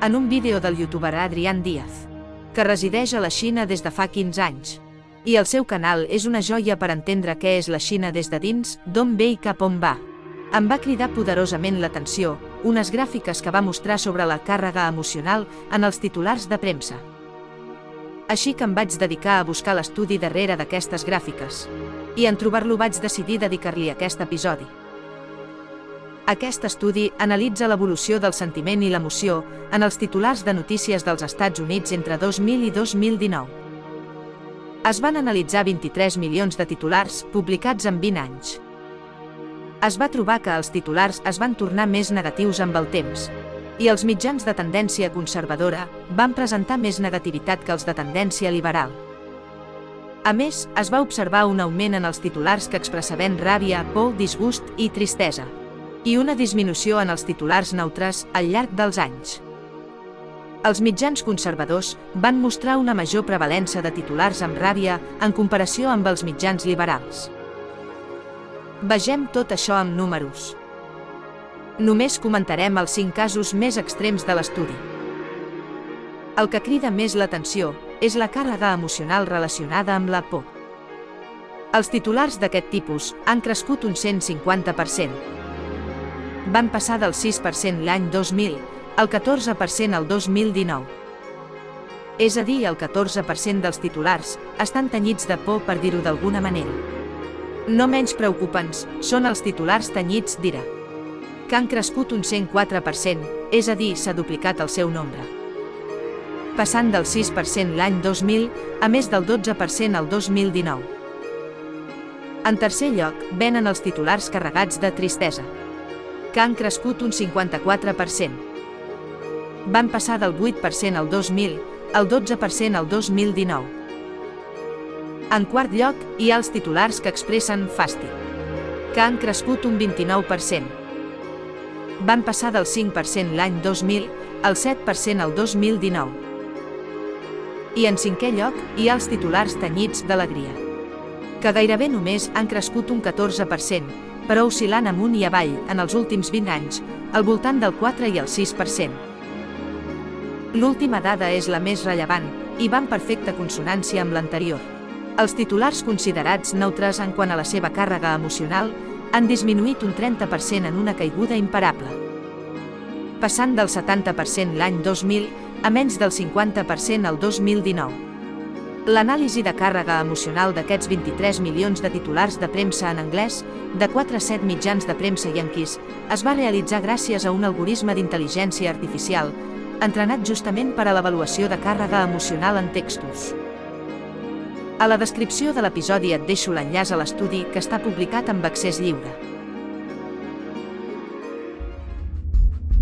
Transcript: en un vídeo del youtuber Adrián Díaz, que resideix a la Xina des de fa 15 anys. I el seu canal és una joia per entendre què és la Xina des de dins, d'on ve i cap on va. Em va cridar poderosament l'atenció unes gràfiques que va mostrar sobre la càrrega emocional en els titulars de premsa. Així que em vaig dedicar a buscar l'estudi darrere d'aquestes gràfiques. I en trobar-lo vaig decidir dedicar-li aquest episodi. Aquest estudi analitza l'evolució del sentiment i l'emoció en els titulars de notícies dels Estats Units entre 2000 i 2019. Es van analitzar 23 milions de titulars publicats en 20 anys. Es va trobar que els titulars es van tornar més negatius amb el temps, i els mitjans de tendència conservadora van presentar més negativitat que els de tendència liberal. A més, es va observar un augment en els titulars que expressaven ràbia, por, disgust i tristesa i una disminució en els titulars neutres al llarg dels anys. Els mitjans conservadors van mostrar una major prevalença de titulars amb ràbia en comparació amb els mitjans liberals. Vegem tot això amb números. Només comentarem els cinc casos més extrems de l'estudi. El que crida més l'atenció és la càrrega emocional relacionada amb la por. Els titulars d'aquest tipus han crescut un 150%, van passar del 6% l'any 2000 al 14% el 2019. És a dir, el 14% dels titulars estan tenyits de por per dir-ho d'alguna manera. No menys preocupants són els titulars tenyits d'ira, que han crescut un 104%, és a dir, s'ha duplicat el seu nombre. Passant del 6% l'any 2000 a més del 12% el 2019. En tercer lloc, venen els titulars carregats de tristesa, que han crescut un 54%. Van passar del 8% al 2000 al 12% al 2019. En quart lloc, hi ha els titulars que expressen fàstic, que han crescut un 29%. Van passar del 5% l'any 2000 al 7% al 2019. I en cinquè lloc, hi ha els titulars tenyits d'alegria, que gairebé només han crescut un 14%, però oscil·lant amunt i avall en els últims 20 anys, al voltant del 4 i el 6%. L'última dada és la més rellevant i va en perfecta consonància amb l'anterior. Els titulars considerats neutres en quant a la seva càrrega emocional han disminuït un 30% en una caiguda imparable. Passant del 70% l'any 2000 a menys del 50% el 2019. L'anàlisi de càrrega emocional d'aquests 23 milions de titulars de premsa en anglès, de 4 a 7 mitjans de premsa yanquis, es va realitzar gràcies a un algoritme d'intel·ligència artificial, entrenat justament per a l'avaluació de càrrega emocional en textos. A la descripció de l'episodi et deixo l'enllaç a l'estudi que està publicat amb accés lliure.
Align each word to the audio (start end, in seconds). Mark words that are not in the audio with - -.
en 0.00 0.14
un 0.14 0.28
vídeo 0.28 0.60
del 0.60 0.76
youtuber 0.76 1.14
Adrián 1.16 1.62
Díaz, 1.62 2.06
que 2.54 2.64
resideix 2.64 3.14
a 3.14 3.20
la 3.20 3.30
Xina 3.30 3.66
des 3.66 3.82
de 3.82 3.90
fa 3.90 4.06
15 4.08 4.42
anys. 4.42 4.80
I 5.24 5.34
el 5.36 5.46
seu 5.46 5.66
canal 5.66 6.06
és 6.08 6.24
una 6.24 6.40
joia 6.40 6.78
per 6.78 6.92
entendre 6.94 7.34
què 7.38 7.56
és 7.58 7.68
la 7.68 7.80
Xina 7.82 8.12
des 8.14 8.30
de 8.30 8.38
dins, 8.38 8.78
d'on 8.86 9.16
ve 9.18 9.32
i 9.34 9.36
cap 9.36 9.62
on 9.62 9.80
va. 9.82 9.96
Em 10.54 10.70
va 10.70 10.78
cridar 10.78 11.10
poderosament 11.12 11.80
l'atenció 11.82 12.38
unes 12.64 12.92
gràfiques 12.94 13.42
que 13.42 13.50
va 13.50 13.62
mostrar 13.62 13.98
sobre 13.98 14.24
la 14.26 14.38
càrrega 14.38 14.88
emocional 14.88 15.46
en 15.72 15.84
els 15.84 15.98
titulars 15.98 16.48
de 16.48 16.58
premsa. 16.58 16.96
Així 18.28 18.54
que 18.54 18.64
em 18.64 18.74
vaig 18.74 18.94
dedicar 18.98 19.38
a 19.40 19.44
buscar 19.44 19.74
l'estudi 19.74 20.18
darrere 20.18 20.56
d'aquestes 20.56 21.04
gràfiques. 21.06 21.66
I 22.16 22.26
en 22.26 22.36
trobar-lo 22.36 22.76
vaig 22.76 23.00
decidir 23.02 23.38
dedicar-li 23.38 23.90
aquest 23.90 24.20
episodi. 24.20 24.66
Aquest 26.28 26.66
estudi 26.68 27.06
analitza 27.24 27.64
l'evolució 27.70 28.18
del 28.20 28.34
sentiment 28.36 28.82
i 28.84 28.90
l'emoció 28.92 29.38
en 29.72 29.80
els 29.86 29.96
titulars 29.96 30.42
de 30.44 30.52
notícies 30.52 31.04
dels 31.06 31.22
Estats 31.24 31.62
Units 31.62 31.94
entre 31.96 32.18
2000 32.20 32.66
i 32.66 32.72
2019. 32.74 33.46
Es 34.90 34.98
van 35.00 35.16
analitzar 35.16 35.62
23 35.64 36.18
milions 36.20 36.58
de 36.60 36.66
titulars 36.68 37.22
publicats 37.32 37.88
en 37.88 37.96
20 38.02 38.20
anys. 38.20 38.50
Es 39.88 39.96
va 39.96 40.10
trobar 40.12 40.36
que 40.44 40.52
els 40.52 40.68
titulars 40.74 41.22
es 41.24 41.40
van 41.40 41.54
tornar 41.56 41.86
més 41.88 42.10
negatius 42.12 42.60
amb 42.60 42.76
el 42.76 42.90
temps, 42.92 43.30
i 43.80 43.88
els 43.88 44.04
mitjans 44.04 44.44
de 44.44 44.52
tendència 44.58 45.08
conservadora 45.14 45.86
van 46.18 46.34
presentar 46.36 46.76
més 46.82 46.98
negativitat 47.00 47.64
que 47.64 47.72
els 47.72 47.88
de 47.88 47.94
tendència 47.96 48.52
liberal. 48.52 48.92
A 50.28 50.34
més, 50.36 50.66
es 50.76 50.92
va 50.92 51.00
observar 51.00 51.46
un 51.48 51.64
augment 51.64 51.96
en 51.96 52.04
els 52.04 52.20
titulars 52.20 52.68
que 52.68 52.76
expressaven 52.76 53.40
ràbia, 53.40 53.80
por, 53.96 54.12
disgust 54.20 54.68
i 54.76 54.90
tristesa 54.92 55.46
i 56.04 56.16
una 56.16 56.34
disminució 56.38 57.00
en 57.02 57.10
els 57.10 57.24
titulars 57.26 57.74
neutres 57.74 58.26
al 58.34 58.50
llarg 58.52 58.74
dels 58.78 58.98
anys. 59.02 59.38
Els 60.66 60.80
mitjans 60.82 61.22
conservadors 61.22 61.92
van 62.14 62.40
mostrar 62.42 62.76
una 62.78 62.94
major 62.94 63.24
prevalença 63.26 63.82
de 63.82 63.92
titulars 63.94 64.42
amb 64.42 64.58
ràbia 64.58 64.98
en 65.22 65.32
comparació 65.32 65.88
amb 65.90 66.06
els 66.10 66.24
mitjans 66.26 66.66
liberals. 66.66 67.28
Vegem 68.82 69.28
tot 69.34 69.54
això 69.54 69.78
amb 69.78 69.94
números. 69.94 70.52
Només 71.78 72.18
comentarem 72.18 72.78
els 72.78 72.94
cinc 72.98 73.14
casos 73.14 73.54
més 73.54 73.78
extrems 73.78 74.26
de 74.26 74.34
l'estudi. 74.34 74.74
El 76.38 76.50
que 76.50 76.62
crida 76.62 76.90
més 76.90 77.14
l'atenció 77.14 77.72
és 78.02 78.18
la 78.18 78.30
càrrega 78.30 78.74
emocional 78.74 79.26
relacionada 79.26 79.94
amb 79.94 80.10
la 80.10 80.22
por. 80.26 80.44
Els 81.74 81.90
titulars 81.90 82.38
d'aquest 82.42 82.70
tipus 82.70 83.14
han 83.26 83.42
crescut 83.44 83.84
un 83.84 83.94
150%, 83.94 85.37
van 86.52 86.70
passar 86.72 86.98
del 87.00 87.12
6% 87.12 87.84
l'any 87.84 88.08
2000 88.12 88.56
al 88.98 89.08
14% 89.10 89.96
el 89.98 90.08
2019. 90.08 90.86
És 92.18 92.36
a 92.36 92.42
dir, 92.42 92.64
el 92.66 92.76
14% 92.78 93.62
dels 93.62 93.78
titulars 93.78 94.38
estan 94.58 94.88
tenyits 94.90 95.28
de 95.28 95.36
por 95.38 95.62
per 95.62 95.78
dir-ho 95.82 96.00
d'alguna 96.02 96.40
manera. 96.42 96.72
No 97.68 97.86
menys 97.86 98.16
preocupants 98.18 98.86
són 99.04 99.28
els 99.28 99.44
titulars 99.44 99.92
tenyits 99.94 100.38
d'ira, 100.42 100.64
que 101.48 101.56
han 101.56 101.68
crescut 101.68 102.12
un 102.16 102.24
104%, 102.24 103.28
és 103.52 103.68
a 103.68 103.76
dir, 103.78 103.94
s'ha 103.96 104.16
duplicat 104.16 104.60
el 104.64 104.72
seu 104.72 104.90
nombre. 104.90 105.22
Passant 106.56 106.90
del 106.90 107.06
6% 107.06 107.76
l'any 107.78 108.00
2000 108.02 108.48
a 108.82 108.88
més 108.90 109.06
del 109.12 109.28
12% 109.28 110.00
el 110.00 110.08
2019. 110.10 110.82
En 112.48 112.56
tercer 112.58 112.90
lloc, 112.96 113.14
venen 113.38 113.68
els 113.70 113.84
titulars 113.84 114.30
carregats 114.32 114.80
de 114.82 114.90
tristesa, 114.96 115.44
que 116.38 116.42
han 116.42 116.54
crescut 116.54 117.00
un 117.02 117.10
54%. 117.10 118.30
Van 119.74 119.88
passar 119.90 120.20
del 120.22 120.36
8% 120.38 120.94
al 120.94 121.10
2000 121.10 121.58
al 121.98 122.08
12% 122.08 122.76
al 122.78 122.88
2019. 122.88 123.66
En 125.34 125.44
quart 125.50 125.74
lloc, 125.74 125.96
hi 126.22 126.30
ha 126.30 126.38
els 126.38 126.52
titulars 126.54 127.02
que 127.02 127.10
expressen 127.10 127.66
fàstic, 127.66 128.14
que 128.94 129.02
han 129.02 129.18
crescut 129.18 129.66
un 129.66 129.82
29%. 129.82 130.62
Van 132.06 132.22
passar 132.22 132.54
del 132.54 132.70
5% 132.70 133.34
l'any 133.34 133.58
2000 133.66 134.06
al 134.46 134.54
7% 134.54 135.18
al 135.26 135.34
2019. 135.34 136.14
I 137.82 137.90
en 137.90 137.98
cinquè 137.98 138.30
lloc, 138.38 138.54
hi 138.76 138.86
ha 138.86 138.94
els 138.94 139.10
titulars 139.10 139.58
tenyits 139.58 140.06
d'alegria, 140.06 140.54
que 141.42 141.50
gairebé 141.50 141.90
només 141.90 142.30
han 142.38 142.46
crescut 142.46 142.94
un 142.94 143.02
14%, 143.02 144.07
però 144.28 144.44
oscil·lant 144.46 144.86
amunt 144.86 145.16
i 145.16 145.24
avall 145.24 145.54
en 145.72 145.80
els 145.80 145.94
últims 145.96 146.30
20 146.30 146.52
anys, 146.52 146.82
al 147.16 147.24
voltant 147.24 147.58
del 147.62 147.72
4 147.80 148.12
i 148.12 148.20
el 148.20 148.28
6%. 148.28 148.92
L'última 150.54 151.00
dada 151.04 151.30
és 151.32 151.48
la 151.48 151.60
més 151.60 151.84
rellevant 151.88 152.28
i 152.60 152.68
va 152.68 152.82
en 152.82 152.88
perfecta 152.88 153.34
consonància 153.36 154.02
amb 154.04 154.12
l'anterior. 154.16 154.60
Els 155.18 155.34
titulars 155.34 155.82
considerats 155.82 156.54
neutres 156.54 157.00
en 157.02 157.12
quant 157.16 157.32
a 157.32 157.38
la 157.40 157.44
seva 157.48 157.72
càrrega 157.74 158.14
emocional 158.14 158.70
han 159.12 159.26
disminuït 159.26 159.82
un 159.82 159.94
30% 159.96 160.68
en 160.68 160.76
una 160.78 160.94
caiguda 160.96 161.36
imparable. 161.36 161.88
Passant 163.18 163.56
del 163.58 163.72
70% 163.72 164.54
l'any 164.60 164.82
2000 164.84 165.26
a 165.64 165.72
menys 165.74 165.98
del 165.98 166.14
50% 166.14 167.08
el 167.08 167.18
2019. 167.18 168.07
L'anàlisi 168.88 169.42
de 169.44 169.52
càrrega 169.52 169.98
emocional 170.00 170.54
d'aquests 170.56 170.88
23 170.88 171.42
milions 171.44 171.82
de 171.84 171.90
titulars 171.92 172.38
de 172.40 172.48
premsa 172.48 172.88
en 172.88 173.02
anglès, 173.02 173.42
de 173.76 173.88
4 173.92 174.16
a 174.16 174.20
7 174.24 174.48
mitjans 174.48 174.88
de 174.88 174.96
premsa 174.96 175.28
yanquis, 175.34 175.74
es 176.14 176.24
va 176.24 176.32
realitzar 176.38 176.80
gràcies 176.86 177.26
a 177.28 177.34
un 177.36 177.44
algoritme 177.44 177.92
d'intel·ligència 177.92 178.72
artificial, 178.72 179.34
entrenat 179.84 180.24
justament 180.24 180.72
per 180.72 180.88
a 180.88 180.96
l'avaluació 180.96 181.52
de 181.52 181.60
càrrega 181.60 182.00
emocional 182.08 182.56
en 182.64 182.72
textos. 182.72 183.34
A 184.80 184.88
la 184.88 184.96
descripció 184.96 185.52
de 185.52 185.68
l'episodi 185.68 186.16
et 186.16 186.24
deixo 186.24 186.56
l'enllaç 186.56 186.94
a 186.94 187.02
l'estudi 187.02 187.44
que 187.52 187.60
està 187.60 187.84
publicat 187.84 188.32
amb 188.32 188.48
accés 188.48 188.80
lliure. 188.80 189.27